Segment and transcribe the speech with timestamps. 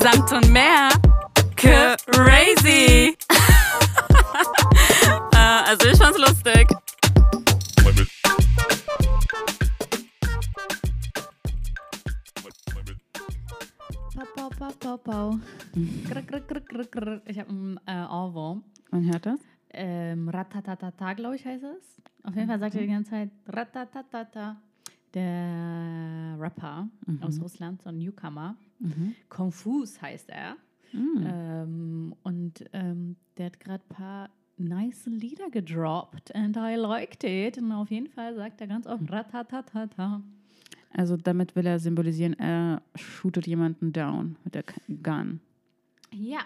[0.00, 0.88] Samt und mehr.
[1.56, 3.16] Crazy.
[5.32, 5.36] äh,
[5.66, 6.68] also ich fand's lustig.
[14.34, 15.38] Pau, pau, pau, pau.
[16.08, 17.20] Grr, grr, grr, grr, grr.
[17.26, 18.64] Ich habe einen äh, Ohrwurm.
[18.90, 19.40] Man hört das?
[19.72, 22.02] Ähm, Ratatatata, glaube ich, heißt es.
[22.22, 24.56] Auf jeden Fall sagt er die ganze Zeit Ratatatata.
[25.16, 26.88] Der Rapper
[27.22, 28.54] aus Russland, so ein Newcomer.
[29.30, 30.56] Confus heißt er.
[30.92, 37.58] Ähm, und ähm, der hat gerade ein paar nice Lieder gedroppt and I liked it.
[37.58, 40.22] Und auf jeden Fall sagt er ganz oft Ratatatata.
[40.92, 44.64] Also damit will er symbolisieren, er shootet jemanden down mit der
[45.02, 45.40] Gun.
[46.12, 46.40] Ja.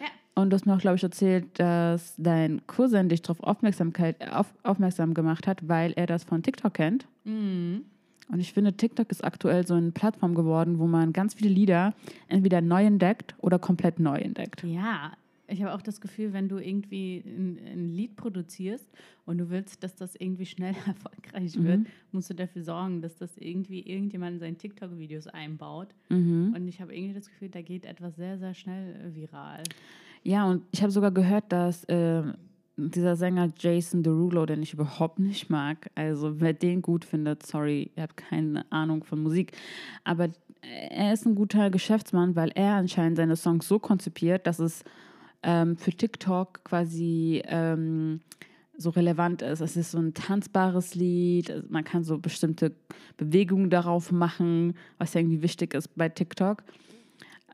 [0.00, 0.08] Ja.
[0.34, 4.52] Und du hast mir auch, glaube ich, erzählt, dass dein Cousin dich darauf Aufmerksamkeit, auf,
[4.62, 7.06] aufmerksam gemacht hat, weil er das von TikTok kennt.
[7.24, 7.84] Mhm.
[8.28, 11.94] Und ich finde, TikTok ist aktuell so eine Plattform geworden, wo man ganz viele Lieder
[12.28, 14.62] entweder neu entdeckt oder komplett neu entdeckt.
[14.64, 15.12] Ja,
[15.50, 18.86] ich habe auch das Gefühl, wenn du irgendwie ein, ein Lied produzierst
[19.24, 23.36] und du willst, dass das irgendwie schnell erfolgreich wird, musst du dafür sorgen, dass das
[23.38, 25.88] irgendwie irgendjemand in seinen TikTok-Videos einbaut.
[26.54, 29.62] Und ich habe irgendwie das Gefühl, da geht etwas sehr, sehr schnell viral.
[30.22, 32.22] Ja, und ich habe sogar gehört, dass äh,
[32.78, 37.90] dieser Sänger Jason Derulo, den ich überhaupt nicht mag, also wer den gut findet, sorry,
[37.96, 39.52] ihr habt keine Ahnung von Musik,
[40.04, 40.28] aber
[40.62, 44.84] er ist ein guter Geschäftsmann, weil er anscheinend seine Songs so konzipiert, dass es
[45.42, 48.20] ähm, für TikTok quasi ähm,
[48.76, 49.60] so relevant ist.
[49.60, 52.72] Es ist so ein tanzbares Lied, man kann so bestimmte
[53.16, 56.62] Bewegungen darauf machen, was irgendwie wichtig ist bei TikTok.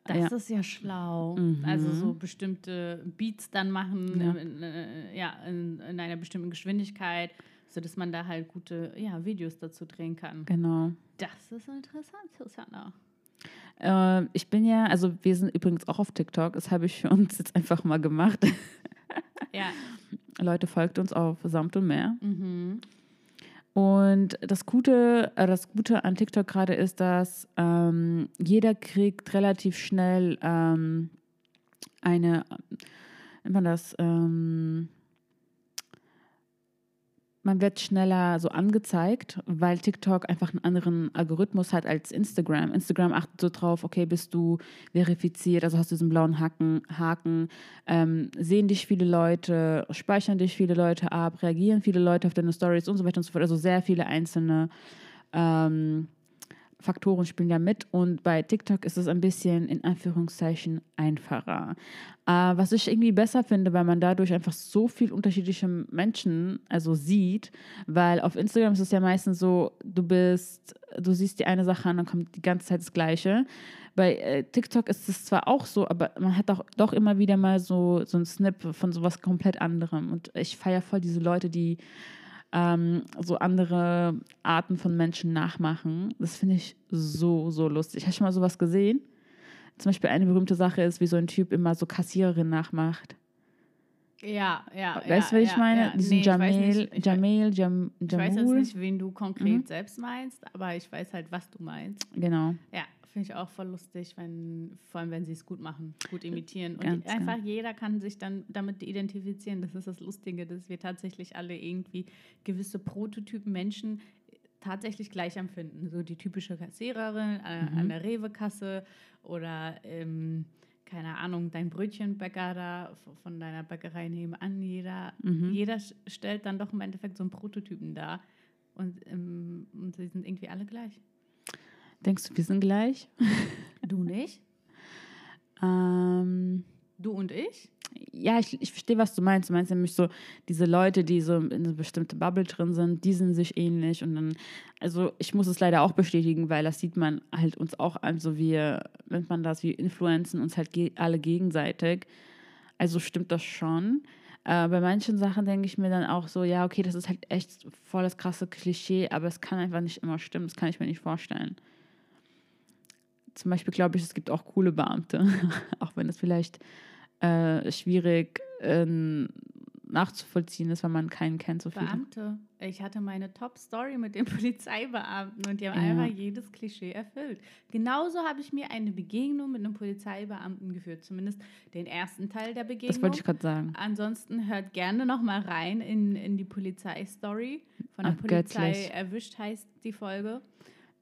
[0.04, 0.36] Das Ja.
[0.36, 1.36] ist ja schlau.
[1.64, 4.32] Also so bestimmte Beats dann machen, Ja.
[4.32, 7.30] In, äh, ja, in, in einer bestimmten Geschwindigkeit,
[7.68, 10.44] sodass man da halt gute ja, Videos dazu drehen kann.
[10.44, 10.92] Genau.
[11.16, 12.92] Das ist interessant, Susanna.
[13.80, 17.08] Äh, ich bin ja, also wir sind übrigens auch auf TikTok, das habe ich für
[17.10, 18.40] uns jetzt einfach mal gemacht.
[19.52, 19.70] Ja.
[20.40, 22.16] Leute, folgt uns auf Samt und Meer.
[22.20, 22.80] Mhm.
[23.74, 29.76] Und das Gute, äh, das Gute an TikTok gerade ist, dass ähm, jeder kriegt relativ
[29.76, 31.10] schnell ähm,
[32.00, 32.44] eine,
[33.42, 34.88] nennt man das, ähm,
[37.44, 42.72] man wird schneller so angezeigt, weil TikTok einfach einen anderen Algorithmus hat als Instagram.
[42.72, 44.58] Instagram achtet so drauf, okay, bist du
[44.92, 47.48] verifiziert, also hast du diesen blauen Haken, Haken
[47.86, 52.52] ähm, sehen dich viele Leute, speichern dich viele Leute ab, reagieren viele Leute auf deine
[52.52, 53.42] Stories und so weiter und so fort.
[53.42, 54.70] Also sehr viele einzelne
[55.32, 56.08] ähm,
[56.84, 61.74] Faktoren spielen da mit und bei TikTok ist es ein bisschen in Anführungszeichen einfacher.
[62.26, 66.94] Äh, was ich irgendwie besser finde, weil man dadurch einfach so viel unterschiedliche Menschen also
[66.94, 67.50] sieht,
[67.86, 71.88] weil auf Instagram ist es ja meistens so, du bist, du siehst die eine Sache
[71.88, 73.46] an, dann kommt die ganze Zeit das Gleiche.
[73.96, 77.36] Bei äh, TikTok ist es zwar auch so, aber man hat auch doch immer wieder
[77.36, 80.12] mal so, so ein Snip von sowas komplett anderem.
[80.12, 81.78] Und ich feiere voll diese Leute, die
[82.54, 86.14] ähm, so andere Arten von Menschen nachmachen.
[86.20, 88.06] Das finde ich so, so lustig.
[88.06, 89.00] Hast du schon mal sowas gesehen?
[89.76, 93.16] Zum Beispiel eine berühmte Sache ist, wie so ein Typ immer so Kassiererin nachmacht.
[94.22, 95.02] Ja, ja.
[95.06, 95.80] Weißt du, ja, was ich ja, meine?
[95.80, 95.96] Ja.
[95.96, 96.88] Diesen Nee, Jamel.
[96.92, 98.58] Ich, Jamel, Jam, ich weiß jetzt Jamul.
[98.60, 102.06] nicht, wen du konkret selbst meinst, aber ich weiß halt, was du meinst.
[102.14, 102.54] Genau.
[102.72, 106.24] Ja, finde ich auch voll lustig, wenn, vor allem wenn sie es gut machen, gut
[106.24, 106.72] imitieren.
[106.74, 109.62] Und Ganz einfach jeder kann sich dann damit identifizieren.
[109.62, 112.04] Das ist das Lustige, dass wir tatsächlich alle irgendwie
[112.44, 114.00] gewisse Prototypen Menschen
[114.60, 115.88] tatsächlich gleich empfinden.
[115.88, 118.84] So die typische Kassiererin äh, an der Rewe-Kasse
[119.22, 120.44] oder ähm,
[120.84, 124.60] keine Ahnung, dein Brötchenbäcker da von deiner Bäckerei nebenan.
[124.60, 125.12] Jeder,
[125.52, 128.20] jeder sch- stellt dann doch im Endeffekt so einen Prototypen dar.
[128.74, 131.00] Und, ähm, und sie sind irgendwie alle gleich.
[132.04, 133.08] Denkst du, wir sind gleich?
[133.86, 134.40] Du nicht?
[135.62, 136.64] Ähm,
[136.98, 137.70] Du und ich?
[138.12, 139.48] ja, ich, ich verstehe, was du meinst.
[139.48, 140.08] Du meinst nämlich so,
[140.48, 144.02] diese Leute, die so in eine bestimmte Bubble drin sind, die sind sich ähnlich.
[144.02, 144.36] Und dann,
[144.80, 148.18] also ich muss es leider auch bestätigen, weil das sieht man halt uns auch an,
[148.18, 152.06] so wir, nennt man das, wir influenzen uns halt ge alle gegenseitig.
[152.78, 154.02] Also stimmt das schon.
[154.44, 157.24] Äh, bei manchen Sachen denke ich mir dann auch so, ja, okay, das ist halt
[157.30, 160.46] echt voll das krasse Klischee, aber es kann einfach nicht immer stimmen.
[160.46, 161.56] Das kann ich mir nicht vorstellen.
[163.34, 165.24] Zum Beispiel glaube ich, es gibt auch coole Beamte,
[165.80, 166.58] auch wenn es vielleicht
[167.20, 168.86] äh, schwierig äh,
[169.86, 171.62] nachzuvollziehen ist, wenn man keinen kennt.
[171.62, 171.84] So viele.
[171.86, 172.38] Beamte.
[172.58, 176.02] Ich hatte meine Top-Story mit den Polizeibeamten und die haben Ja.
[176.02, 177.38] einfach jedes Klischee erfüllt.
[177.70, 181.40] Genauso habe ich mir eine Begegnung mit einem Polizeibeamten geführt, zumindest
[181.74, 182.88] den ersten Teil der Begegnung.
[182.94, 183.72] Das wollte ich gerade sagen.
[183.76, 187.62] Ansonsten hört gerne noch mal rein in, in die Polizeistory
[187.94, 188.94] von der Ach, Polizei göttlich.
[188.94, 190.40] erwischt heißt die Folge.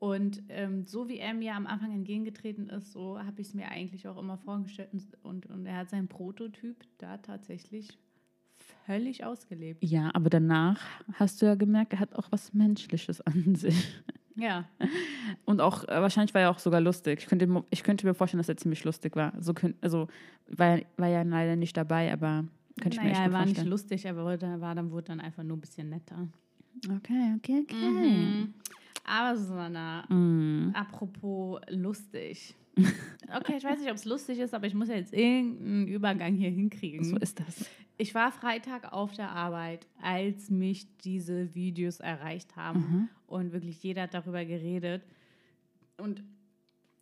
[0.03, 3.69] Und ähm, so wie er mir am Anfang entgegengetreten ist, so habe ich es mir
[3.69, 4.91] eigentlich auch immer vorgestellt.
[5.23, 7.97] Und, und er hat seinen Prototyp da tatsächlich
[8.85, 9.85] völlig ausgelebt.
[9.85, 10.81] Ja, aber danach
[11.13, 14.03] hast du ja gemerkt, er hat auch was Menschliches an sich.
[14.35, 14.69] Ja.
[15.45, 17.21] Und auch, äh, wahrscheinlich war er auch sogar lustig.
[17.21, 19.33] Ich könnte, ich könnte mir vorstellen, dass er ziemlich lustig war.
[19.39, 20.09] So könnt, also
[20.49, 22.45] war, war ja leider nicht dabei, aber
[22.81, 23.71] könnte ich mir naja, echt er war nicht vorstellen.
[23.71, 26.27] lustig, er wurde, war dann, wurde dann einfach nur ein bisschen netter.
[26.91, 27.77] Okay, okay, okay.
[27.77, 28.55] Mhm.
[29.05, 30.73] Aber Susanna, Mhm.
[30.75, 32.55] apropos lustig.
[33.35, 36.35] Okay, ich weiß nicht, ob es lustig ist, aber ich muss ja jetzt irgendeinen Übergang
[36.35, 37.03] hier hinkriegen.
[37.05, 37.67] So ist das.
[37.97, 42.81] Ich war Freitag auf der Arbeit, als mich diese Videos erreicht haben.
[42.81, 43.09] Mhm.
[43.27, 45.03] Und wirklich jeder hat darüber geredet.
[45.99, 46.23] Und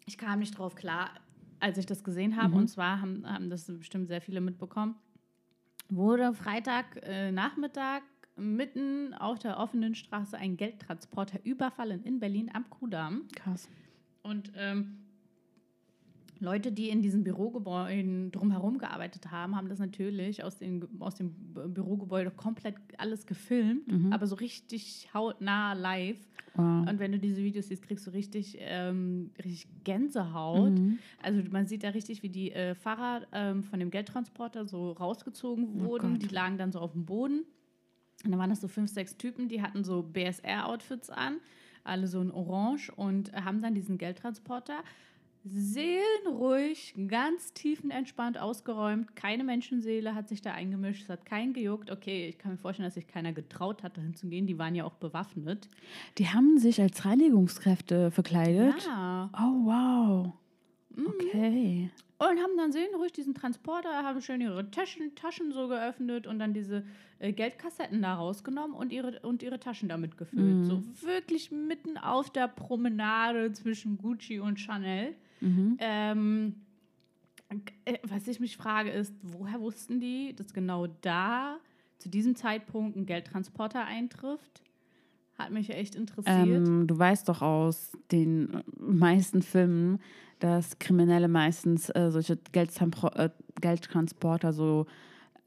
[0.06, 1.10] ich kam nicht drauf klar,
[1.58, 2.50] als ich das gesehen habe.
[2.50, 2.56] Mhm.
[2.60, 4.94] Und zwar haben, haben das bestimmt sehr viele mitbekommen.
[5.88, 8.02] Wurde Freitag äh, Nachmittag
[8.36, 13.22] mitten auf der offenen Straße ein Geldtransporter überfallen in Berlin am Kudamm.
[13.34, 13.68] Krass.
[14.22, 14.96] Und ähm,
[16.42, 21.34] Leute, die in diesen Bürogebäuden drumherum gearbeitet haben, haben das natürlich aus, den, aus dem
[21.54, 24.10] Bü- Bürogebäude komplett alles gefilmt, Mhm.
[24.12, 26.18] aber so richtig hautnah live.
[26.54, 26.88] Wow.
[26.88, 30.78] Und wenn du diese Videos siehst, kriegst du richtig, ähm, richtig Gänsehaut.
[30.78, 30.98] Mhm.
[31.22, 35.64] Also man sieht da richtig, wie die äh, Fahrer ähm, von dem Geldtransporter so rausgezogen
[35.76, 36.12] Oh wurden.
[36.14, 36.22] Gott.
[36.22, 37.44] die lagen dann so auf dem Boden.
[38.24, 41.40] Und dann waren das so fünf, sechs Typen, die hatten so BSR-Outfits an,
[41.84, 44.82] alle so in Orange und haben dann diesen Geldtransporter
[45.44, 49.16] seelenruhig, ganz tiefenentspannt ausgeräumt.
[49.16, 51.90] Keine Menschenseele hat sich da eingemischt, es hat keinen gejuckt.
[51.90, 54.46] Okay, ich kann mir vorstellen, dass sich keiner getraut hat, dahin zu gehen.
[54.46, 55.68] Die waren ja auch bewaffnet.
[56.18, 58.86] Die haben sich als Reinigungskräfte verkleidet.
[58.86, 59.30] Ja.
[59.32, 60.32] Oh, wow.
[61.06, 61.90] Okay.
[62.18, 66.52] Und haben dann seelenruhig diesen Transporter, haben schön ihre Taschen, Taschen so geöffnet und dann
[66.52, 66.84] diese
[67.18, 70.56] äh, Geldkassetten da rausgenommen und ihre, und ihre Taschen damit gefüllt.
[70.56, 70.64] Mhm.
[70.64, 75.14] So wirklich mitten auf der Promenade zwischen Gucci und Chanel.
[75.40, 75.76] Mhm.
[75.78, 76.54] Ähm,
[77.84, 81.56] äh, was ich mich frage ist, woher wussten die, dass genau da
[81.98, 84.62] zu diesem Zeitpunkt ein Geldtransporter eintrifft?
[85.38, 86.36] Hat mich echt interessiert.
[86.36, 90.00] Ähm, du weißt doch aus den meisten Filmen,
[90.40, 94.86] dass Kriminelle meistens äh, solche Geldtranspro äh, Geldtransporter so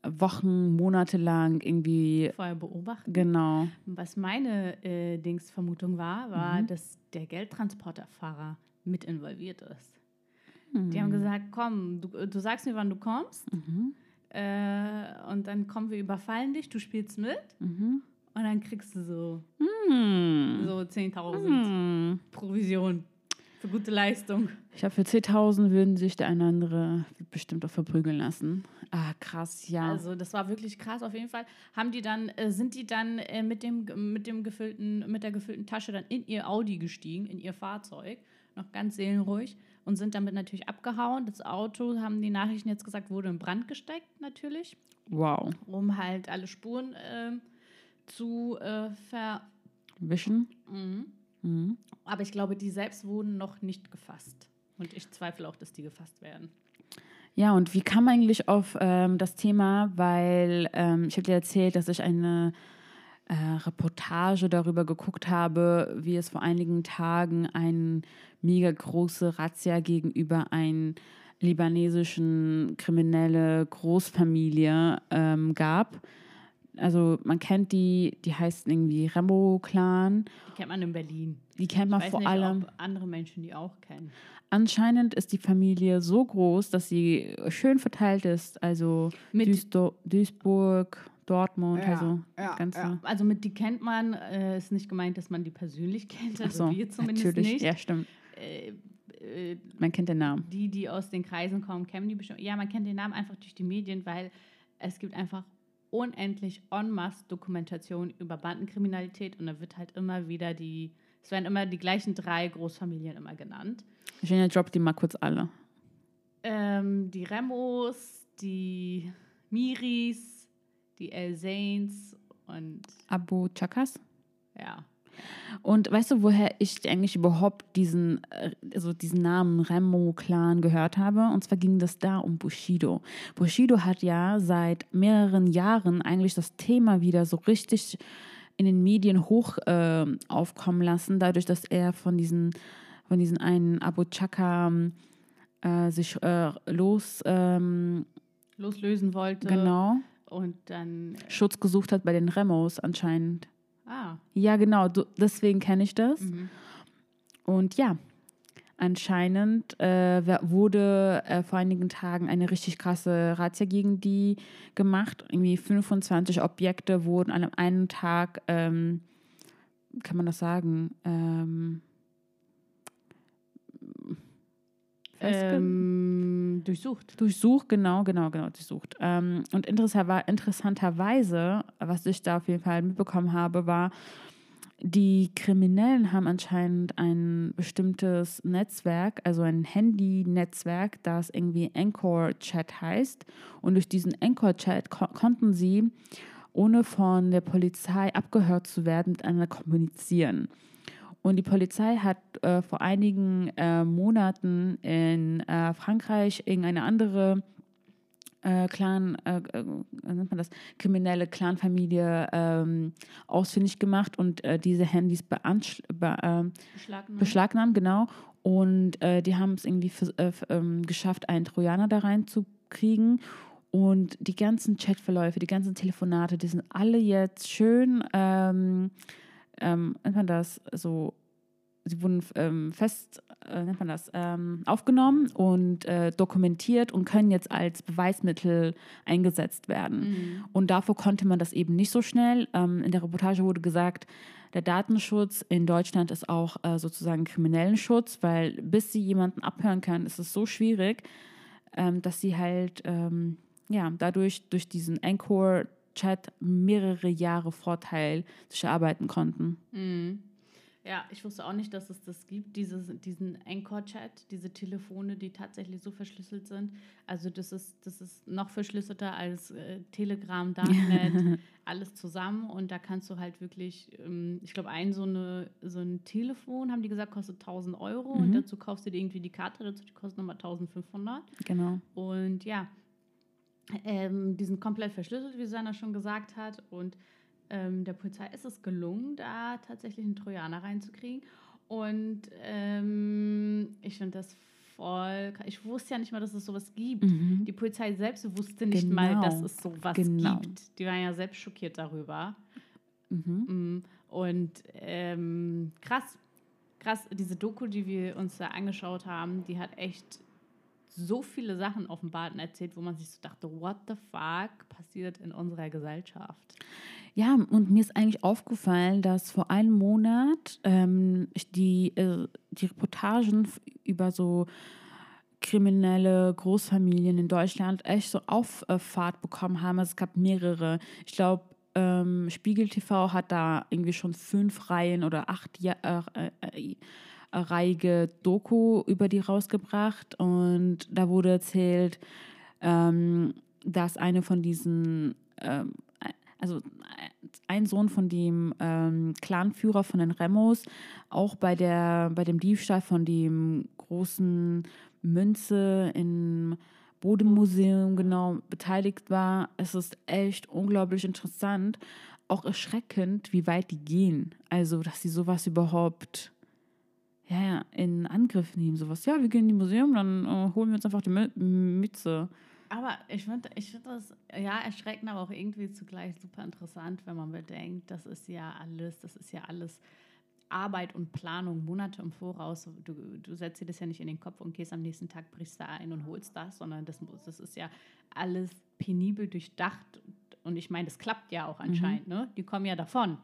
[0.06, 2.32] Wochen, Monate lang irgendwie.
[2.36, 3.12] Vorher beobachten.
[3.14, 3.68] Genau.
[3.86, 6.68] Was meine äh, Dingsvermutung war, war, Mhm.
[6.68, 10.00] dass der Geldtransporterfahrer mit involviert ist.
[10.74, 10.90] Mhm.
[10.92, 13.94] Die haben gesagt, komm, du, du sagst mir, wann du kommst Mhm.
[14.30, 18.02] äh, und dann kommen wir, überfallen dich, du spielst mit Mhm.
[18.34, 19.42] und dann kriegst du so,
[19.90, 20.66] Mhm.
[20.66, 22.20] so 10.000 Mhm.
[22.32, 23.06] Provision
[23.64, 24.50] für gute Leistung.
[24.74, 28.66] Ich glaube, für 10.000 würden sich der eine oder andere bestimmt auch verprügeln lassen.
[28.92, 29.90] Ah, krass, ja.
[29.90, 31.46] Also das war wirklich krass auf jeden Fall.
[31.74, 35.32] Haben die dann, äh, sind die dann äh, mit, dem, mit, dem gefüllten, mit der
[35.32, 38.20] gefüllten Tasche dann in ihr Audi gestiegen, in ihr Fahrzeug,
[38.58, 39.56] noch ganz seelenruhig
[39.86, 41.26] und sind damit natürlich abgehauen.
[41.26, 44.76] Das Auto, haben die Nachrichten jetzt gesagt, wurde in Brand gesteckt natürlich,
[45.08, 45.50] wow.
[45.68, 47.40] um halt alle Spuren ähm,
[48.08, 49.42] zu äh, ver...
[50.00, 50.50] Wischen.
[50.70, 51.06] Mhm.
[51.44, 51.78] Mhm.
[52.06, 54.50] Aber ich glaube, die selbst wurden noch nicht gefasst.
[54.78, 56.50] Und ich zweifle auch, dass die gefasst werden.
[57.36, 59.92] Ja, und wie kam man eigentlich auf ähm, das Thema?
[59.96, 62.54] Weil ähm, ich habe dir erzählt, dass ich eine
[63.26, 63.34] äh,
[63.66, 68.02] Reportage darüber geguckt habe, wie es vor einigen Tagen eine
[68.42, 70.94] mega große Razzia gegenüber einer
[71.40, 76.02] libanesischen kriminelle Großfamilie ähm, gab.
[76.78, 80.26] Also man kennt die, die heißen irgendwie Remo-Clan.
[80.50, 81.38] Die kennt man in Berlin.
[81.58, 82.66] Die kennt man vor nicht, allem.
[82.78, 84.12] andere Menschen die auch kennen.
[84.50, 88.62] Anscheinend ist die Familie so groß, dass sie schön verteilt ist.
[88.62, 92.80] Also Mit- Duisdo Duisburg, Dortmund, also ja, ganze.
[92.80, 93.00] ja.
[93.04, 96.42] Also mit die kennt man, äh, ist nicht gemeint, dass man die persönlich kennt.
[96.42, 97.54] Also so, wir zumindest natürlich.
[97.54, 97.62] nicht.
[97.64, 98.08] Ja, stimmt.
[98.36, 98.74] Äh,
[99.52, 100.44] äh, Man kennt den Namen.
[100.52, 102.42] die, die aus den Kreisen kommen, kennen die bestimmt.
[102.42, 104.32] Ja, man kennt den Namen einfach durch die Medien, weil
[104.80, 105.46] es gibt einfach
[105.94, 111.46] unendlich en masse Dokumentation über Bandenkriminalität und da wird halt immer wieder die, es werden
[111.46, 113.86] immer die gleichen drei Großfamilien immer genannt.
[114.22, 115.50] Genia droppt die mal kurz alle.
[116.44, 119.14] Ähm, die Remos, die
[119.52, 120.50] Miris,
[120.98, 124.00] die El Zains und Abu Chakas.
[124.58, 124.84] ja.
[125.62, 128.22] Und weißt du, woher ich eigentlich überhaupt diesen,
[128.74, 131.30] also diesen Namen Remo-Clan gehört habe?
[131.34, 133.02] Und zwar ging das da um Bushido.
[133.36, 137.98] Bushido hat ja seit mehreren Jahren eigentlich das Thema wieder so richtig
[138.58, 142.52] in den Medien hoch äh, aufkommen lassen, dadurch, dass er von diesen,
[143.08, 144.72] von diesen einen Abu Chaka
[145.62, 148.06] äh, sich äh, los, ähm,
[148.58, 149.48] loslösen wollte.
[149.48, 149.96] genau,
[150.30, 153.48] Und dann, Schutz gesucht hat bei den Remos anscheinend.
[153.86, 156.22] Ah, Ja, genau, du, deswegen kenne ich das.
[156.22, 156.50] mhm.
[157.46, 157.98] und ja,
[158.78, 164.36] anscheinend äh, wurde äh, vor einigen Tagen eine richtig krasse Razzia gegen die
[164.76, 165.24] gemacht.
[165.30, 169.02] Irgendwie 25 Objekte wurden an einem Tag, ähm,
[170.04, 171.82] kann man das sagen, ähm,
[175.24, 177.20] Ähm, durchsucht.
[177.20, 178.96] Durchsucht, genau, genau, genau, durchsucht.
[179.00, 183.92] Ähm, und interessanter- interessanterweise, was ich da auf jeden Fall mitbekommen habe, war,
[184.86, 193.26] die Kriminellen haben anscheinend ein bestimmtes Netzwerk, also ein Handy-Netzwerk, das irgendwie Anchor-Chat heißt.
[193.62, 195.90] Und durch diesen Anchor-Chat ko konnten sie,
[196.52, 200.50] ohne von der Polizei abgehört zu werden, miteinander kommunizieren.
[201.24, 207.42] Und die Polizei hat äh, vor einigen äh, Monaten in äh, Frankreich irgendeine andere
[208.42, 209.64] äh, Clan, äh, äh,
[210.04, 212.92] nennt man das, kriminelle Clanfamilie ähm,
[213.26, 217.20] ausfindig gemacht und diese Handys beansch- be, Beschlagnahmt.
[217.20, 218.08] beschlagnahmt, genau.
[218.42, 223.22] Und die haben es irgendwie vers- äh, f- ähm, geschafft, einen Trojaner da reinzukriegen.
[223.72, 228.92] Und die ganzen Chatverläufe, die ganzen Telefonate, die sind alle jetzt schön, ähm,
[229.62, 231.14] ähm, nennt man das, so,
[231.86, 237.32] sie wurden ähm, fest, äh, nennt man das, ähm, aufgenommen und äh, dokumentiert und können
[237.32, 240.00] jetzt als Beweismittel eingesetzt werden.
[240.00, 240.46] Mhm.
[240.54, 242.48] Und davor konnte man das eben nicht so schnell.
[242.54, 244.08] Ähm, in der Reportage wurde gesagt,
[244.54, 249.82] der Datenschutz in Deutschland ist auch äh, sozusagen kriminellen Schutz, weil bis sie jemanden abhören
[249.82, 251.04] können, ist es so schwierig,
[251.76, 255.02] ähm, dass sie halt ähm, ja dadurch durch diesen
[255.94, 259.58] Anchor-Chat mehrere Jahre Vorteil sich erarbeiten konnten.
[259.72, 260.20] Mhm.
[260.86, 265.30] Ja, ich wusste auch nicht, dass es das gibt, dieses, diesen Anchor-Chat, diese Telefone, die
[265.30, 266.74] tatsächlich so verschlüsselt sind.
[267.08, 272.50] Also das ist, das ist noch verschlüsselter als äh, Telegram, Darknet, alles zusammen.
[272.50, 276.70] Und da kannst du halt wirklich, ähm, ich glaube, ein so, eine, so ein Telefon,
[276.70, 278.10] haben die gesagt, kostet 1000 Euro.
[278.10, 278.34] Und Mhm.
[278.34, 281.22] dazu kaufst du dir irgendwie die Karte, dazu die kostet nochmal 1500.
[281.46, 281.80] Genau.
[281.96, 282.68] Und ja,
[283.86, 286.62] ähm, die sind komplett verschlüsselt, wie Sanna schon gesagt hat.
[286.70, 286.98] Und
[287.50, 291.22] ähm, der Polizei ist es gelungen, da tatsächlich einen Trojaner reinzukriegen.
[291.68, 294.36] Und ähm, ich finde das
[294.76, 295.34] voll.
[295.46, 297.04] Ich wusste ja nicht mal, dass es sowas gibt.
[297.06, 297.46] Mhm.
[297.46, 298.96] Die Polizei selbst wusste nicht Genau.
[298.96, 300.40] mal, dass es sowas Genau.
[300.40, 300.78] gibt.
[300.80, 302.36] Die waren ja selbst schockiert darüber.
[303.10, 303.46] Mhm.
[303.48, 306.18] Mm, Und ähm, krass,
[306.80, 310.20] krass, diese Doku, die wir uns da angeschaut haben, die hat echt
[310.96, 315.18] so viele Sachen offenbart und erzählt, wo man sich so dachte, what the fuck passiert
[315.20, 316.56] in unserer Gesellschaft?
[317.16, 323.48] Ja, und mir ist eigentlich aufgefallen, dass vor einem Monat ähm, die, äh, die Reportagen
[323.84, 324.48] über so
[325.42, 329.78] kriminelle Großfamilien in Deutschland echt so Auffahrt bekommen haben.
[329.78, 330.80] Also es gab mehrere.
[331.06, 331.44] Ich glaube,
[331.76, 336.76] ähm, Spiegel TV hat da irgendwie schon fünf Reihen oder acht ja äh, äh,
[337.42, 340.20] reige Doku über die rausgebracht.
[340.20, 342.00] Und da wurde erzählt,
[342.62, 343.34] ähm,
[343.66, 345.74] dass eine von diesen, ähm,
[346.40, 346.62] also
[347.48, 350.64] ein Sohn von dem ähm, Clanführer von den Remos
[351.10, 354.64] auch bei, der, bei dem Diebstahl von dem großen
[355.02, 356.58] Münze im
[357.02, 359.50] Bodemuseum genau beteiligt war.
[359.58, 361.78] Es ist echt unglaublich interessant,
[362.28, 364.34] auch erschreckend, wie weit die gehen.
[364.50, 366.33] Also, dass sie sowas überhaupt
[367.28, 368.76] ja, ja, in Angriff nehmen.
[368.76, 371.30] Sowas, ja, wir gehen in die Museum, dann äh, holen wir uns einfach die Mü
[371.36, 372.28] Mütze.
[372.70, 377.16] Aber ich finde ich find das ja erschreckend, aber auch irgendwie zugleich super interessant, wenn
[377.16, 379.80] man bedenkt, das ist ja alles, das ist ja alles
[380.50, 382.68] Arbeit und Planung Monate im Voraus.
[382.84, 385.30] Du, du setzt dir das ja nicht in den Kopf und gehst am nächsten Tag,
[385.32, 387.70] brichst da ein und holst das, sondern das, muss- das ist ja
[388.16, 388.50] alles
[388.80, 390.02] penibel durchdacht.
[390.44, 392.30] Und ich meine, das klappt ja auch anscheinend, ne?
[392.38, 393.18] Die kommen ja davon,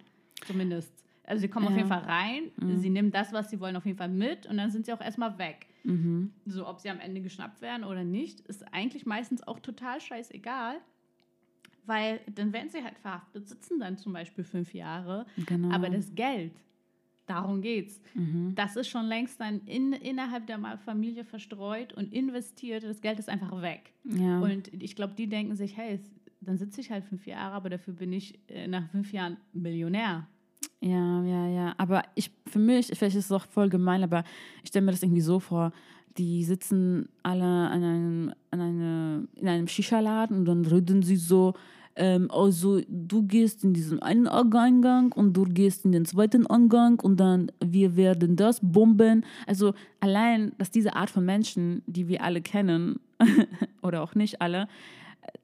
[0.45, 0.93] zumindest.
[1.29, 1.77] Also sie kommen auf Ja.
[1.77, 4.71] jeden Fall rein, sie nehmen das, was sie wollen, auf jeden Fall mit und dann
[4.71, 5.67] sind sie auch erstmal weg.
[5.83, 6.33] Mhm.
[6.45, 10.75] So, ob sie am Ende geschnappt werden oder nicht, ist eigentlich meistens auch total scheißegal.
[11.85, 15.25] Weil dann werden sie halt verhaftet, sitzen dann zum Beispiel fünf Jahre.
[15.47, 15.71] Genau.
[15.73, 16.51] Aber das Geld,
[17.25, 17.99] darum geht's.
[18.13, 18.53] Mhm.
[18.55, 22.83] Das ist schon längst dann in, innerhalb der Familie verstreut und investiert.
[22.83, 23.93] Das Geld ist einfach weg.
[24.03, 24.39] ja.
[24.39, 25.99] Und ich glaube, die denken sich, hey,
[26.41, 30.27] dann sitze ich halt fünf Jahre, aber dafür bin ich äh, nach fünf Jahren Millionär.
[30.81, 31.73] Ja, ja, ja.
[31.77, 34.23] Aber ich, für mich, vielleicht ist es auch voll gemein, aber
[34.63, 35.71] ich stelle mir das irgendwie so vor.
[36.17, 41.53] Die sitzen alle an einem, an eine, in einem Shisha-Laden und dann reden sie so,
[41.95, 46.99] ähm, also du gehst in diesen einen Eingang und du gehst in den zweiten Eingang
[47.01, 49.25] und dann wir werden das bomben.
[49.47, 52.99] Also allein, dass diese Art von Menschen, die wir alle kennen,
[53.81, 54.69] oder auch nicht alle,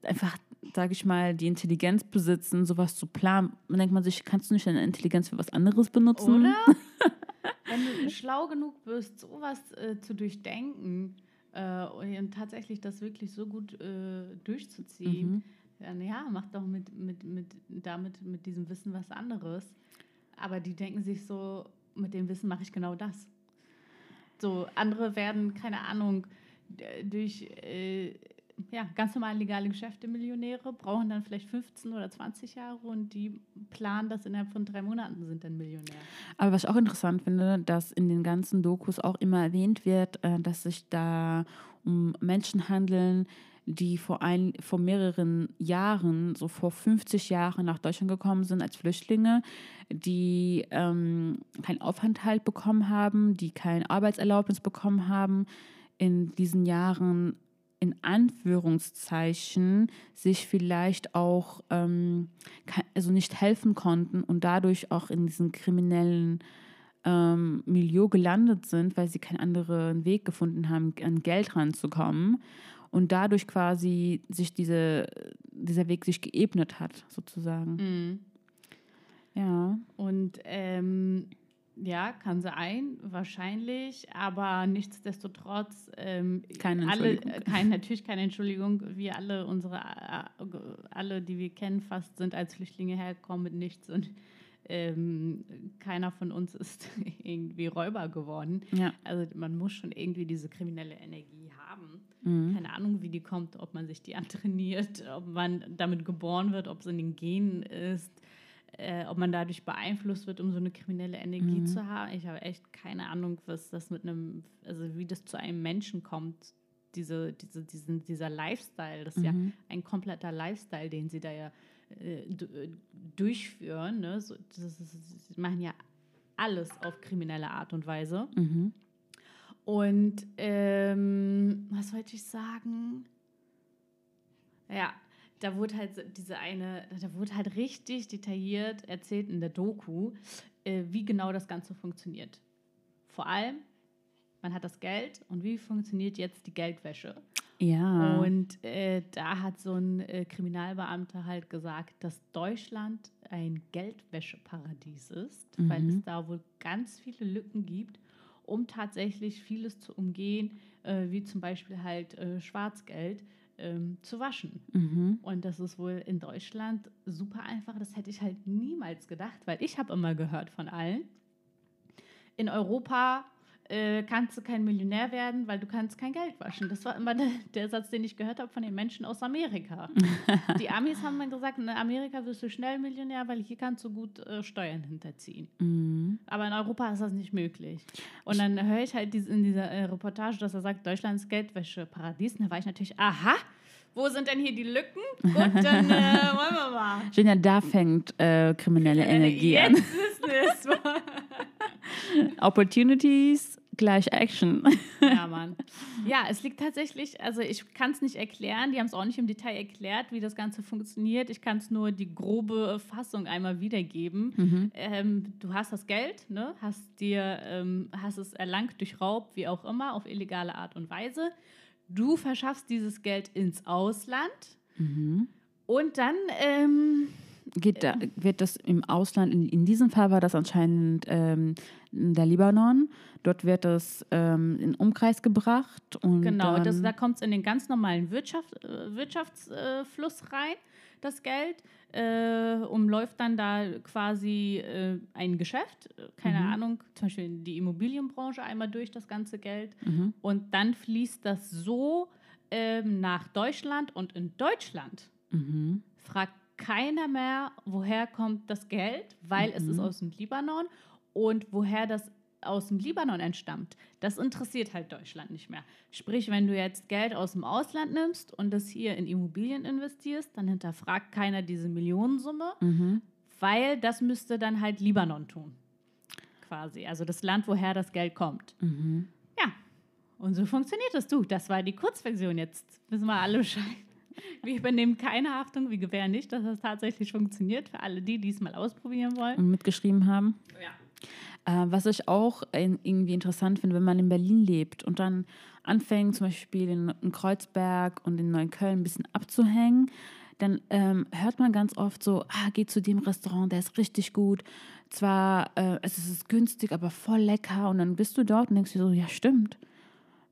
[0.02, 0.36] einfach,
[0.74, 3.52] sage ich mal, die Intelligenz besitzen, sowas zu planen.
[3.68, 6.40] Dann denkt man sich, kannst du nicht deine Intelligenz für was anderes benutzen?
[6.40, 6.54] Oder?
[7.66, 11.16] wenn du schlau genug bist, sowas äh, zu durchdenken
[11.52, 15.42] äh, und tatsächlich das wirklich so gut äh, durchzuziehen, Mhm.
[15.78, 19.74] dann ja, mach doch mit, mit, mit, damit, mit diesem Wissen was anderes.
[20.36, 23.26] Aber die denken sich so, mit dem Wissen mache ich genau das.
[24.38, 26.26] So, andere werden, keine Ahnung,
[27.04, 28.14] durch äh,
[28.70, 33.38] ja, ganz normal legale Geschäfte Millionäre, brauchen dann vielleicht 15 oder 20 Jahre und die
[33.70, 35.94] planen das innerhalb von drei Monaten, sind dann Millionär.
[36.38, 40.22] Aber was ich auch interessant finde, dass in den ganzen Dokus auch immer erwähnt wird,
[40.24, 41.44] äh, dass sich da
[41.84, 43.26] um Menschen handeln,
[43.66, 48.76] die vor, ein, vor mehreren Jahren, so vor 50 Jahren nach Deutschland gekommen sind als
[48.76, 49.42] Flüchtlinge,
[49.90, 55.46] die ähm, keinen Aufenthalt bekommen haben, die keine Arbeitserlaubnis bekommen haben,
[55.98, 57.36] in diesen Jahren
[57.78, 62.28] in Anführungszeichen sich vielleicht auch ähm,
[62.94, 66.40] also nicht helfen konnten und dadurch auch in diesen kriminellen
[67.04, 72.42] ähm, Milieu gelandet sind, weil sie keinen anderen Weg gefunden haben, an Geld ranzukommen
[72.90, 75.06] und dadurch quasi sich diese,
[75.52, 78.20] dieser Weg sich geebnet hat, sozusagen.
[79.34, 79.78] Ja.
[79.96, 81.26] Und ähm,
[81.76, 87.32] ja, kann sein, wahrscheinlich, aber nichtsdestotrotz, ähm, Keine alle, Entschuldigung.
[87.32, 88.82] äh, kein, natürlich keine Entschuldigung.
[88.96, 90.44] Wir alle, unsere, äh,
[90.90, 94.10] alle, die wir kennen, fast sind als Flüchtlinge hergekommen mit nichts und
[94.68, 95.44] ähm,
[95.78, 96.90] keiner von uns ist
[97.22, 98.62] irgendwie Räuber geworden.
[98.72, 98.92] Ja.
[99.04, 102.00] Also man muss schon irgendwie diese kriminelle Energie haben.
[102.22, 102.54] Mhm.
[102.54, 106.68] Keine Ahnung, wie die kommt, ob man sich die antrainiert, ob man damit geboren wird,
[106.68, 108.10] ob es in den Genen ist,
[108.78, 111.66] äh, ob man dadurch beeinflusst wird, um so eine kriminelle Energie Mhm.
[111.66, 112.12] zu haben.
[112.12, 116.02] Ich habe echt keine Ahnung, was das mit einem, also wie das zu einem Menschen
[116.02, 116.54] kommt,
[116.94, 119.04] diese, diese, diesen, dieser Lifestyle.
[119.04, 119.52] Das ist ja Mhm.
[119.68, 121.52] ein kompletter Lifestyle, den sie da ja
[122.00, 122.70] äh, äh,
[123.16, 124.00] durchführen.
[124.00, 124.20] Ne?
[124.20, 125.72] So, das ist, sie machen ja
[126.36, 128.28] alles auf kriminelle Art und Weise.
[128.36, 128.72] Mhm.
[129.64, 133.04] Und ähm, was wollte ich sagen?
[134.68, 134.92] Ja,
[135.40, 140.12] da wurde halt diese eine, da wurde halt richtig detailliert erzählt in der Doku,
[140.64, 142.40] äh, wie genau das Ganze funktioniert.
[143.08, 143.56] Vor allem,
[144.42, 147.20] man hat das Geld und wie funktioniert jetzt die Geldwäsche?
[147.58, 148.18] Ja.
[148.20, 155.46] Und äh, da hat so ein äh, Kriminalbeamter halt gesagt, dass Deutschland ein Geldwäscheparadies ist,
[155.58, 155.88] weil Mhm.
[155.88, 157.98] es da wohl ganz viele Lücken gibt,
[158.44, 163.24] um tatsächlich vieles zu umgehen, äh, wie zum Beispiel halt äh, Schwarzgeld
[163.58, 164.60] ähm, zu waschen.
[164.72, 165.18] mhm.
[165.22, 167.78] Und das ist wohl in Deutschland super einfach.
[167.78, 171.02] Das hätte ich halt niemals gedacht, weil ich habe immer gehört von allen.
[172.36, 173.24] In Europa
[173.68, 176.68] äh, kannst du kein Millionär werden, weil du kannst kein Geld waschen.
[176.68, 179.88] Das war immer der, der Satz, den ich gehört habe von den Menschen aus Amerika.
[180.58, 183.90] Die Amis haben mir gesagt, in Amerika wirst du schnell Millionär, weil hier kannst du
[183.90, 185.48] gut äh, Steuern hinterziehen.
[185.58, 186.18] Mhm.
[186.26, 187.82] Aber in Europa ist das nicht möglich.
[188.24, 192.36] Und dann höre ich halt in dieser äh, Reportage, dass er sagt, Deutschland ist Geldwäscheparadies.
[192.36, 193.36] Und da war ich natürlich, aha,
[193.96, 195.00] wo sind denn hier die Lücken?
[195.22, 197.00] Gut, dann äh, wollen wir mal.
[197.14, 199.74] Genia, da fängt äh, kriminelle Energie an.
[199.74, 200.68] Jetzt ist es.
[202.40, 204.62] Opportunities gleich Action.
[205.00, 205.54] ja, Mann.
[206.06, 209.18] Ja, es liegt tatsächlich, also ich kann es nicht erklären, die haben es auch nicht
[209.18, 211.28] im Detail erklärt, wie das Ganze funktioniert.
[211.28, 214.32] Ich kann es nur die grobe Fassung einmal wiedergeben.
[214.36, 214.70] Mhm.
[214.74, 216.54] Ähm, du hast das Geld, ne?
[216.62, 220.88] hast, dir, ähm, hast es erlangt durch Raub, wie auch immer, auf illegale Art und
[220.88, 221.30] Weise.
[221.88, 224.30] Du verschaffst dieses Geld ins Ausland
[224.78, 225.28] Mhm.
[225.66, 227.08] und dann ähm,
[227.54, 231.54] Geht da, wird das im Ausland, in, in diesem Fall war das anscheinend ähm,
[232.14, 232.88] der Libanon.
[233.22, 235.96] Dort wird es ähm, in Umkreis gebracht.
[236.02, 240.54] Und Genau, das, da kommt es in den ganz normalen Wirtschaft, äh, Wirtschaftsfluss rein,
[241.00, 241.62] das Geld.
[241.92, 246.52] Äh, umläuft dann da quasi äh, ein Geschäft, keine Mhm.
[246.52, 249.70] Ahnung, zum Beispiel die Immobilienbranche einmal durch das ganze Geld.
[249.84, 250.12] Mhm.
[250.20, 252.08] Und dann fließt das so
[252.50, 255.82] ähm, nach Deutschland und in Deutschland Mhm.
[255.96, 259.82] fragt keiner mehr, woher kommt das Geld, weil es ist Mhm.
[259.84, 260.66] aus dem Libanon
[261.16, 262.10] und woher das
[262.42, 263.76] aus dem Libanon entstammt.
[264.00, 265.64] Das interessiert halt Deutschland nicht mehr.
[265.90, 270.36] Sprich, wenn du jetzt Geld aus dem Ausland nimmst und das hier in Immobilien investierst,
[270.36, 273.00] dann hinterfragt keiner diese Millionensumme, Mhm.
[273.40, 275.56] weil das müsste dann halt Libanon tun.
[276.46, 276.86] Quasi.
[276.86, 278.54] Also das Land, woher das Geld kommt.
[278.60, 279.08] Mhm.
[279.38, 279.50] Ja,
[280.18, 281.08] und so funktioniert das.
[281.08, 282.38] Du, das war die Kurzversion.
[282.38, 283.64] Jetzt wissen wir alle Bescheid.
[284.44, 287.68] Wir übernehmen keine Haftung, wir gewähren nicht, dass das tatsächlich funktioniert.
[287.70, 289.36] Für alle die, die es mal ausprobieren wollen.
[289.38, 290.38] Und mitgeschrieben haben.
[290.62, 290.70] Ja.
[291.44, 295.26] Äh, was ich auch irgendwie interessant finde, wenn man in Berlin lebt und dann
[295.62, 299.90] anfängt, zum Beispiel in, in Kreuzberg und in Neukölln ein bisschen abzuhängen,
[300.38, 304.12] dann ähm, hört man ganz oft so, ah, geh zu dem Restaurant, der ist richtig
[304.12, 304.44] gut.
[304.90, 307.70] Zwar, äh, es ist günstig, aber voll lecker.
[307.70, 309.56] Und dann bist du dort und denkst dir so, ja, stimmt.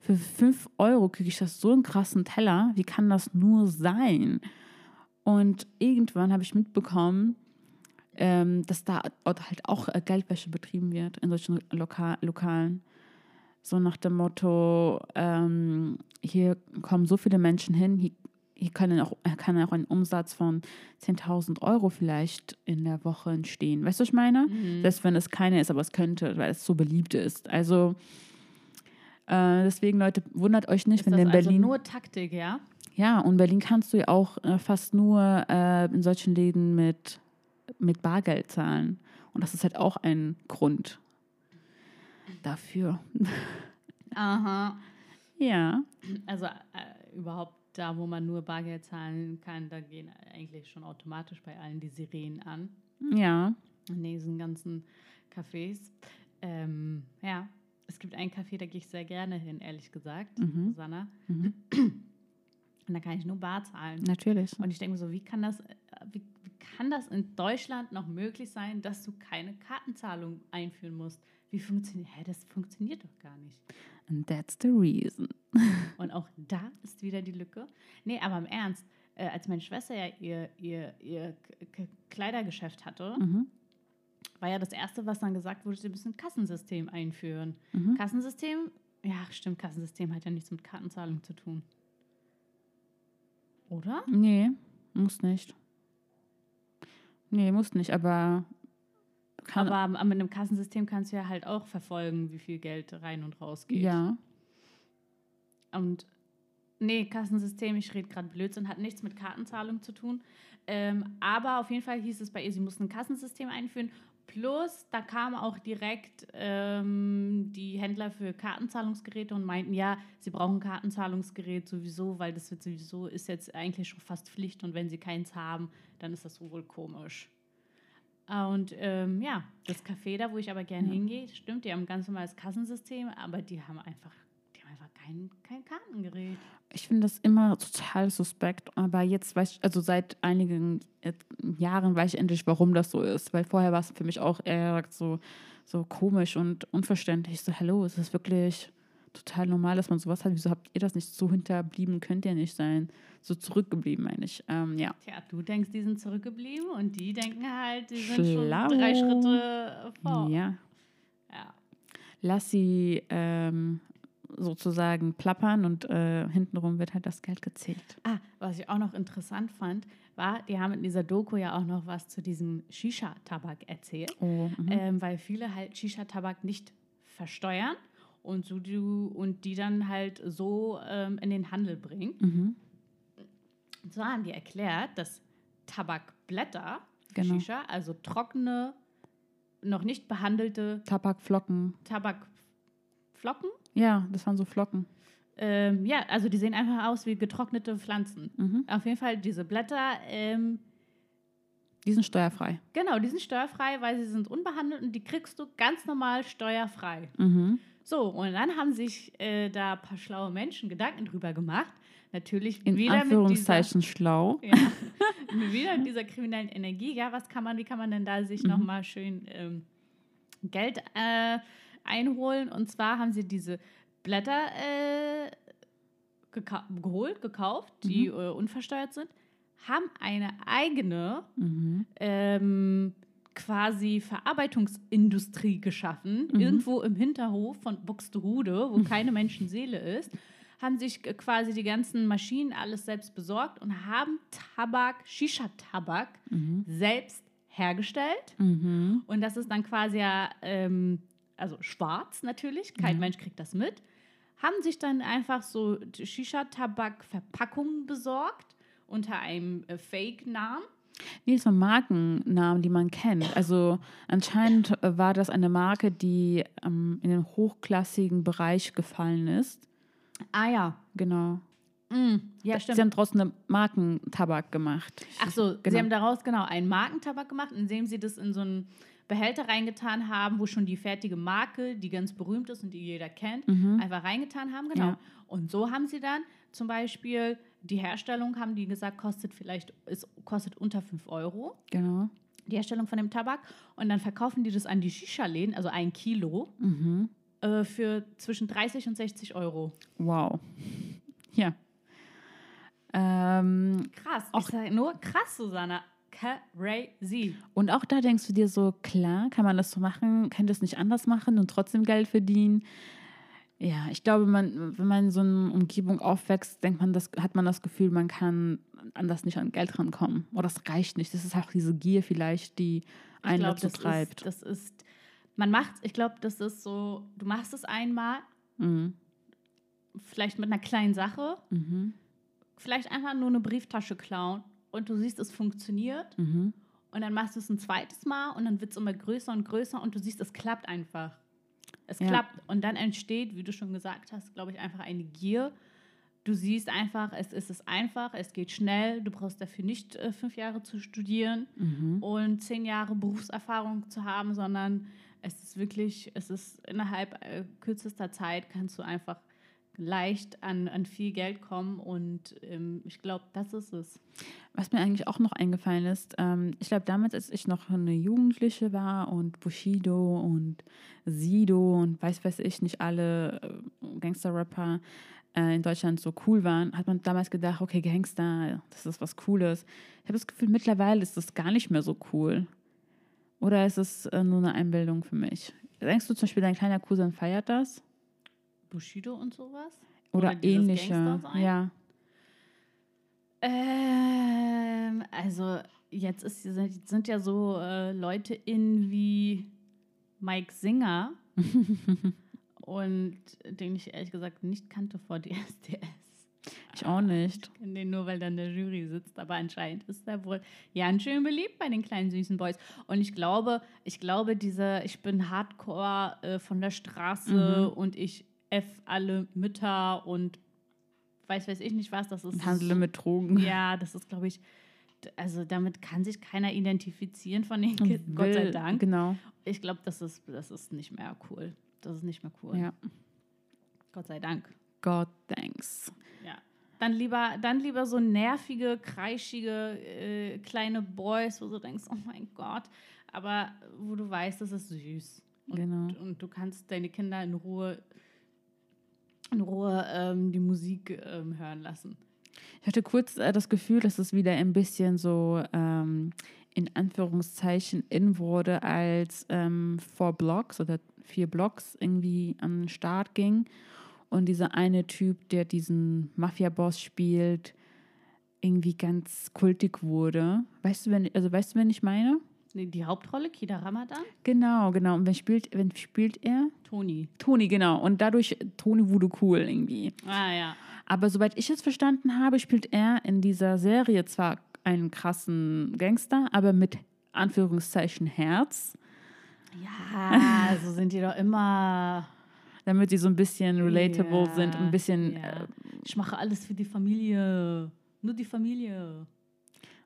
[0.00, 2.72] Für 5 Euro kriege ich das so einen krassen Teller.
[2.74, 4.40] Wie kann das nur sein?
[5.22, 7.36] Und irgendwann habe ich mitbekommen,
[8.16, 12.82] ähm, dass da halt auch äh, Geldwäsche betrieben wird in solchen Loka Lokalen.
[13.62, 18.10] So nach dem Motto, ähm, hier kommen so viele Menschen hin, hier,
[18.54, 20.60] hier kann, auch, kann auch ein Umsatz von
[21.02, 23.84] 10.000 Euro vielleicht in der Woche entstehen.
[23.84, 24.46] Weißt du, was ich meine?
[24.46, 24.82] Mhm.
[24.82, 27.48] Selbst wenn es keine ist, aber es könnte, weil es so beliebt ist.
[27.48, 27.94] Also
[29.26, 31.60] äh, deswegen, Leute, wundert euch nicht, ist wenn in also Berlin...
[31.62, 32.60] nur Taktik, ja?
[32.96, 37.18] Ja, und Berlin kannst du ja auch äh, fast nur äh, in solchen Läden mit,
[37.78, 38.98] mit Bargeld zahlen.
[39.32, 41.00] Und das ist halt auch ein Grund
[42.42, 43.00] dafür.
[44.14, 44.78] Aha.
[45.38, 45.82] Ja.
[46.26, 51.42] Also äh, überhaupt da, wo man nur Bargeld zahlen kann, da gehen eigentlich schon automatisch
[51.42, 52.68] bei allen die Sirenen an.
[53.12, 53.52] Ja.
[53.88, 54.84] In diesen ganzen
[55.34, 55.78] Cafés.
[56.40, 57.48] Ähm, ja,
[57.86, 60.68] es gibt einen Café, da gehe ich sehr gerne hin, ehrlich gesagt, Mhm.
[60.68, 61.08] Susanna.
[61.26, 61.52] Mhm.
[62.86, 64.02] Und da kann ich nur bar zahlen.
[64.04, 64.58] Natürlich.
[64.58, 65.74] Und ich denke mir so, wie kann das, äh,
[66.12, 66.33] wie, wie
[66.76, 71.20] kann das in Deutschland noch möglich sein, dass du keine Kartenzahlung einführen musst?
[71.50, 73.54] Wie funktioniert, hä, das funktioniert doch gar nicht.
[74.08, 75.28] And that's the reason.
[75.98, 77.66] Und auch da ist wieder die Lücke.
[78.04, 81.36] Nee, aber im Ernst, äh, als meine Schwester ja ihr, ihr, ihr
[81.72, 83.46] K- Kleidergeschäft hatte, Mhm.
[84.40, 87.56] war ja das Erste, was dann gesagt wurde, sie müssen ein Kassensystem einführen.
[87.72, 87.94] Mhm.
[87.96, 88.70] Kassensystem,
[89.04, 91.62] ja, stimmt, Kassensystem hat ja nichts mit Kartenzahlung zu tun.
[93.70, 94.04] Oder?
[94.06, 94.50] Nee,
[94.92, 95.54] muss nicht.
[97.34, 98.44] Nee, muss nicht, aber
[99.42, 99.68] kann.
[99.68, 103.40] Aber mit einem Kassensystem kannst du ja halt auch verfolgen, wie viel Geld rein und
[103.40, 103.82] raus geht.
[103.82, 104.16] ja.
[105.72, 106.06] Und
[106.78, 110.22] nee, Kassensystem, ich rede gerade Blödsinn, hat nichts mit Kartenzahlung zu tun.
[110.68, 113.90] Ähm, aber auf jeden Fall hieß es bei ihr, sie mussten ein Kassensystem einführen.
[114.26, 120.60] Plus, da kamen auch direkt ähm, die Händler für Kartenzahlungsgeräte und meinten, ja, sie brauchen
[120.60, 124.98] Kartenzahlungsgerät sowieso, weil das wird sowieso, ist jetzt eigentlich schon fast Pflicht und wenn sie
[124.98, 127.28] keins haben, dann ist das wohl komisch.
[128.26, 130.94] Ah, Und ähm, ja, das Café da, wo ich aber gerne Ja.
[130.94, 134.12] hingehe, stimmt, die haben ein ganz normales Kassensystem, aber die haben einfach
[135.04, 136.36] kein, kein Kartengerät.
[136.72, 141.12] Ich finde das immer total suspekt, aber jetzt weiß ich, also seit einigen äh,
[141.58, 143.32] Jahren weiß ich endlich, warum das so ist.
[143.32, 145.20] Weil vorher war es für mich auch eher so,
[145.64, 147.42] so komisch und unverständlich.
[147.42, 148.72] So, hallo, es ist wirklich
[149.12, 150.32] total normal, dass man sowas hat.
[150.32, 152.00] Wieso habt ihr das nicht so hinterblieben?
[152.00, 152.88] Könnt ihr nicht sein.
[153.20, 154.42] So zurückgeblieben, meine ich.
[154.48, 154.94] Ähm, ja.
[155.04, 158.68] Tja, du denkst, die sind zurückgeblieben und die denken halt, die sind Schlau.
[158.68, 160.28] schon drei Schritte vor.
[160.28, 160.54] Ja.
[161.30, 161.54] Ja.
[162.20, 163.80] Lass sie ähm,
[164.36, 167.98] sozusagen plappern und äh, hintenrum wird halt das Geld gezählt.
[168.04, 171.64] Ah, was ich auch noch interessant fand, war, die haben in dieser Doku ja auch
[171.64, 174.14] noch was zu diesem Shisha-Tabak erzählt.
[174.20, 174.68] Oh, mhm.
[174.68, 176.72] ähm, weil viele halt Shisha-Tabak nicht
[177.04, 177.76] versteuern
[178.22, 182.14] und, so die, und die dann halt so ähm, in den Handel bringen.
[182.20, 182.56] mhm.
[183.82, 185.20] Und so haben die erklärt, dass
[185.66, 186.80] Tabakblätter,
[187.14, 187.34] Genau.
[187.34, 188.74] Shisha, also trockene,
[189.62, 191.74] noch nicht behandelte Tabakflocken.
[191.84, 194.86] Tabakflocken, Ja, das waren so Flocken.
[195.36, 198.30] ähm, ja, also die sehen einfach aus wie getrocknete Pflanzen.
[198.36, 198.64] Mhm.
[198.68, 200.60] Auf jeden Fall diese Blätter, ähm,
[201.86, 202.60] Die sind steuerfrei.
[202.72, 207.08] genau, die sind steuerfrei, weil sie sind unbehandelt und die kriegst du ganz normal steuerfrei.
[207.18, 207.58] Mhm.
[207.82, 211.72] So, und dann haben sich äh, da ein paar schlaue Menschen Gedanken drüber gemacht.
[212.12, 214.38] Natürlich In wieder mit dieser, Anführungszeichen schlau.
[214.42, 214.54] ja,
[215.52, 216.94] wieder mit dieser kriminellen Energie.
[216.94, 218.48] Ja, was kann man, wie kann man denn da sich Mhm.
[218.50, 219.64] nochmal schön ähm,
[220.44, 221.38] Geld äh,
[221.84, 222.50] einholen?
[222.50, 223.58] Und zwar haben sie diese
[224.02, 225.30] Blätter äh,
[226.32, 228.14] geka geholt, gekauft, die Mhm.
[228.18, 229.08] äh, unversteuert sind,
[229.68, 231.86] haben eine eigene Mhm.
[232.00, 232.92] ähm,
[233.34, 236.40] quasi Verarbeitungsindustrie geschaffen, Mhm.
[236.40, 240.10] irgendwo im Hinterhof von Buxtehude, wo keine Menschenseele ist,
[240.60, 246.64] haben sich quasi die ganzen Maschinen alles selbst besorgt und haben Tabak, Shisha-Tabak Mhm.
[246.66, 248.34] selbst hergestellt.
[248.38, 249.02] Mhm.
[249.06, 251.00] Und das ist dann quasi ja, ähm,
[251.36, 253.00] also schwarz natürlich, kein Ja.
[253.00, 253.82] Mensch kriegt das mit.
[254.42, 255.78] Haben sich dann einfach so
[256.74, 258.54] Shisha-Tabak-Verpackungen besorgt
[258.86, 260.62] unter einem äh, Fake-Namen.
[261.26, 263.36] Nee, so Markennamen, die man kennt.
[263.36, 269.60] Also anscheinend äh, war das eine Marke, die ähm, in den hochklassigen Bereich gefallen ist.
[270.30, 270.76] Ah ja.
[270.94, 271.40] Genau.
[271.90, 272.78] Mm, ja, Sie stimmt.
[272.80, 275.04] haben draußen eine Markentabak gemacht.
[275.20, 275.70] Ach so, Genau.
[275.74, 278.68] sie haben daraus genau einen Markentabak gemacht, indem sie das in so ein
[279.08, 283.08] Behälter reingetan haben, wo schon die fertige Marke, die ganz berühmt ist und die jeder
[283.08, 284.68] kennt, einfach reingetan haben.
[284.70, 284.86] Genau.
[284.88, 284.98] Ja.
[285.26, 290.06] Und so haben sie dann zum Beispiel die Herstellung, haben die gesagt, kostet vielleicht, es
[290.24, 292.08] kostet unter 5 Euro Genau.
[292.46, 293.40] die Herstellung von dem Tabak.
[293.76, 297.08] Und dann verkaufen die das an die Shisha-Läden, also ein Kilo, Mhm.
[297.40, 299.72] äh, für zwischen 30 und 60 Euro.
[299.98, 300.40] Wow.
[301.36, 301.52] Ja.
[302.92, 304.24] Ähm, Krass.
[304.32, 305.82] Auch- ich sag nur krass, Susanna.
[306.18, 307.36] Crazy.
[307.54, 310.62] und auch da denkst du dir so, klar, kann man das so machen, kann das
[310.62, 312.62] nicht anders machen und trotzdem Geld verdienen.
[313.58, 317.34] Ja, ich glaube, man, wenn man in so einer Umgebung aufwächst, denkt man, das, hat
[317.34, 318.58] man das Gefühl, man kann
[318.94, 320.26] anders nicht an Geld rankommen.
[320.32, 321.14] Oder das reicht nicht.
[321.14, 322.82] Das ist auch diese Gier vielleicht, die
[323.22, 324.22] einen glaub, dazu das treibt.
[324.22, 324.84] Ist, das ist,
[325.36, 328.18] man macht, ich glaube, das ist so, du machst es einmal,
[328.58, 328.94] Mhm.
[330.02, 331.94] vielleicht mit einer kleinen Sache, Mhm.
[332.56, 334.42] vielleicht einfach nur eine Brieftasche klauen
[334.74, 336.16] und du siehst, es funktioniert.
[336.18, 336.52] Mhm.
[336.90, 339.44] Und dann machst du es ein zweites Mal und dann wird es immer größer und
[339.44, 341.12] größer und du siehst, es klappt einfach.
[341.86, 342.06] Es Ja.
[342.08, 342.30] klappt.
[342.46, 345.52] Und dann entsteht, wie du schon gesagt hast, glaube ich, einfach eine Gier.
[346.22, 350.12] Du siehst einfach, es ist es einfach, es geht schnell, du brauchst dafür nicht äh,
[350.12, 352.02] fünf Jahre zu studieren Mhm.
[352.02, 354.86] und zehn Jahre Berufserfahrung zu haben, sondern
[355.20, 359.18] es ist wirklich, es ist innerhalb äh, kürzester Zeit kannst du einfach
[359.76, 363.98] leicht an, an viel Geld kommen und ähm, ich glaube, das ist es.
[364.52, 367.92] Was mir eigentlich auch noch eingefallen ist, ähm, ich glaube, damals, als ich noch eine
[367.92, 370.62] Jugendliche war und Bushido und
[371.04, 374.80] Sido und weiß weiß ich nicht alle äh, Gangster-Rapper
[375.36, 379.16] äh, in Deutschland so cool waren, hat man damals gedacht, okay, Gangster, das ist was
[379.16, 379.64] Cooles.
[379.98, 382.46] Ich habe das Gefühl, mittlerweile ist das gar nicht mehr so cool.
[383.40, 385.52] Oder ist es äh, nur eine Einbildung für mich?
[385.80, 387.82] Denkst du zum Beispiel, dein kleiner Cousin feiert das?
[388.74, 389.72] Bushido und sowas?
[390.10, 391.20] Oder, dieses ähnliche?
[391.36, 391.70] Ja.
[393.40, 395.60] Ähm, also
[395.90, 399.46] jetzt ist, sind, ja so äh, Leute in wie
[400.18, 401.12] Mike Singer
[402.62, 405.78] und den ich ehrlich gesagt nicht kannte vor DSDS.
[406.74, 407.46] Ich auch nicht.
[407.46, 410.40] Ich kenne den nur, weil in der Jury sitzt, aber anscheinend ist er wohl
[410.74, 412.58] ganz schön beliebt bei den kleinen süßen Boys.
[412.88, 418.24] Und ich glaube, ich glaube, diese, ich bin Hardcore äh, von der Straße und ich
[418.54, 420.38] F alle Mütter und
[421.26, 423.38] weiß weiß ich nicht was, das ist Handle mit Drogen.
[423.38, 424.40] ja, das ist, glaube ich,
[425.16, 428.80] also damit kann sich keiner identifizieren von den Kids, Gott sei Dank.
[428.80, 429.16] Genau.
[429.44, 431.54] Ich glaube, das ist, das ist nicht mehr cool.
[431.82, 432.56] Das ist nicht mehr cool.
[432.58, 432.72] Ja.
[433.92, 434.48] Gott sei Dank.
[434.80, 435.92] God thanks.
[436.24, 436.36] Ja.
[436.78, 442.28] Dann lieber, dann lieber so nervige, kreischige äh, kleine Boys, wo du denkst, oh mein
[442.34, 442.64] Gott,
[443.12, 445.22] aber wo du weißt, das ist süß.
[445.46, 446.00] Und, Genau.
[446.00, 447.82] und du kannst deine Kinder in Ruhe,
[449.32, 451.96] in Ruhe ähm, die Musik ähm, hören lassen.
[452.60, 456.10] Ich hatte kurz äh, das Gefühl, dass es wieder ein bisschen so ähm,
[456.54, 463.14] in Anführungszeichen in wurde, als ähm, Four Blocks oder vier Blocks irgendwie an den Start
[463.14, 463.46] ging.
[464.08, 467.54] Und dieser eine Typ, der diesen Mafia-Boss spielt,
[468.40, 470.44] irgendwie ganz kultig wurde.
[470.62, 472.18] Weißt du, wenn, also weißt du, wen ich meine?
[472.56, 473.98] Die Hauptrolle, Kida Ramadan?
[474.22, 474.94] Genau, genau.
[474.94, 476.48] Und wen spielt, wen spielt er?
[476.70, 477.08] Toni.
[477.18, 477.80] Toni, genau.
[477.80, 479.92] Und dadurch, Toni wurde cool irgendwie.
[480.06, 480.56] Ah ja.
[480.86, 486.28] Aber soweit ich es verstanden habe, spielt er in dieser Serie zwar einen krassen Gangster,
[486.30, 486.78] aber mit
[487.12, 488.78] Anführungszeichen Herz,
[489.62, 492.06] Ja, so sind die doch immer.
[492.64, 495.22] damit sie so ein bisschen relatable Ja, sind ein bisschen, ja.
[495.42, 495.46] äh,
[495.84, 497.70] Ich mache alles für die Familie.
[498.02, 499.06] Nur die Familie.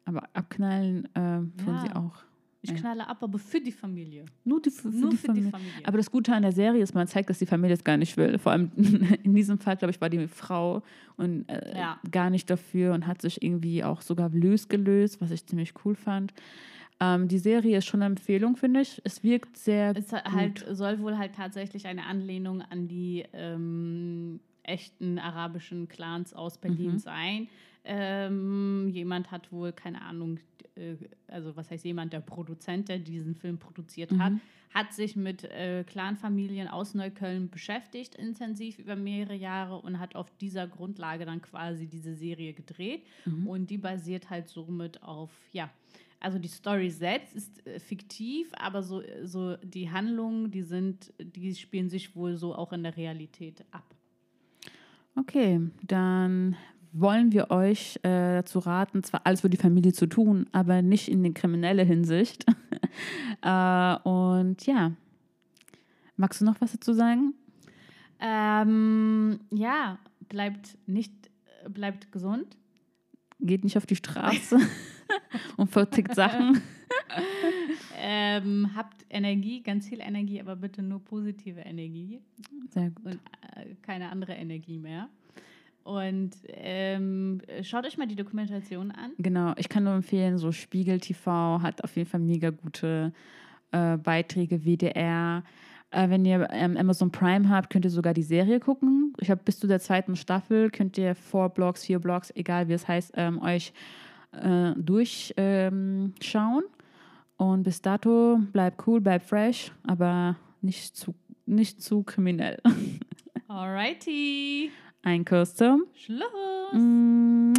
[0.04, 1.18] aber abknallen äh,
[1.62, 1.80] tun Ja.
[1.80, 2.14] sie auch.
[2.74, 4.24] Ich knalle ab, aber für die Familie.
[4.44, 5.50] Nur, die, für Nur die für die Familie.
[5.50, 5.86] Familie.
[5.86, 8.16] Aber das Gute an der Serie ist, man zeigt, dass die Familie es gar nicht
[8.16, 8.38] will.
[8.38, 8.70] Vor allem
[9.22, 10.82] in diesem Fall, glaube ich, war die Frau
[11.16, 11.98] und äh, Ja.
[12.10, 16.32] gar nicht dafür und hat sich irgendwie auch sogar losgelöst, was ich ziemlich cool fand.
[17.00, 19.00] Ähm, die Serie ist schon eine Empfehlung, finde ich.
[19.04, 20.24] Es wirkt sehr es gut.
[20.24, 26.94] halt, soll wohl halt tatsächlich eine Anlehnung an die ähm, echten arabischen Clans aus Berlin
[26.94, 26.98] Mhm.
[26.98, 27.48] sein.
[27.84, 30.38] Ähm, jemand hat wohl, keine Ahnung,
[30.74, 34.40] äh, also was heißt jemand, der Produzent, der diesen Film produziert hat, Mhm.
[34.74, 40.30] hat sich mit äh, Clanfamilien aus Neukölln beschäftigt, intensiv über mehrere Jahre und hat auf
[40.38, 43.02] dieser Grundlage dann quasi diese Serie gedreht.
[43.24, 43.46] Mhm.
[43.46, 45.70] Und die basiert halt somit auf, ja,
[46.20, 51.54] also die Story selbst ist äh, fiktiv, aber so, so die Handlungen, die sind, die
[51.54, 53.94] spielen sich wohl so auch in der Realität ab.
[55.16, 56.56] Okay, dann
[56.92, 61.08] wollen wir euch äh, dazu raten, zwar alles für die Familie zu tun, aber nicht
[61.08, 62.44] in die kriminelle Hinsicht.
[63.42, 64.92] äh, und ja,
[66.16, 67.34] magst du noch was dazu sagen?
[68.20, 69.98] Ähm, ja,
[70.28, 71.12] bleibt nicht,
[71.68, 72.56] bleibt gesund.
[73.40, 74.58] Geht nicht auf die Straße
[75.56, 76.60] und vertickt Sachen.
[77.96, 82.20] ähm, habt Energie, ganz viel Energie, aber bitte nur positive Energie
[82.70, 83.04] Sehr gut.
[83.04, 83.20] und
[83.54, 85.08] äh, keine andere Energie mehr.
[85.88, 89.12] Und ähm, schaut euch mal die Dokumentation an.
[89.16, 93.14] Genau, ich kann nur empfehlen, so Spiegel TV hat auf jeden Fall mega gute
[93.72, 95.42] äh, Beiträge, WDR.
[95.90, 99.14] Äh, wenn ihr ähm, Amazon Prime habt, könnt ihr sogar die Serie gucken.
[99.18, 102.74] Ich habe bis zu der zweiten Staffel, könnt ihr vier Blogs, vier Blogs, egal wie
[102.74, 103.72] es heißt, ähm, euch
[104.32, 105.32] äh, durchschauen.
[105.38, 106.12] Ähm.
[107.38, 111.14] Und bis dato bleibt cool, bleibt fresh, aber nicht zu,
[111.46, 112.60] nicht zu kriminell.
[113.48, 114.70] Alrighty.
[115.02, 116.72] Ein Kuss zum Schluss.
[116.72, 117.54] Mm.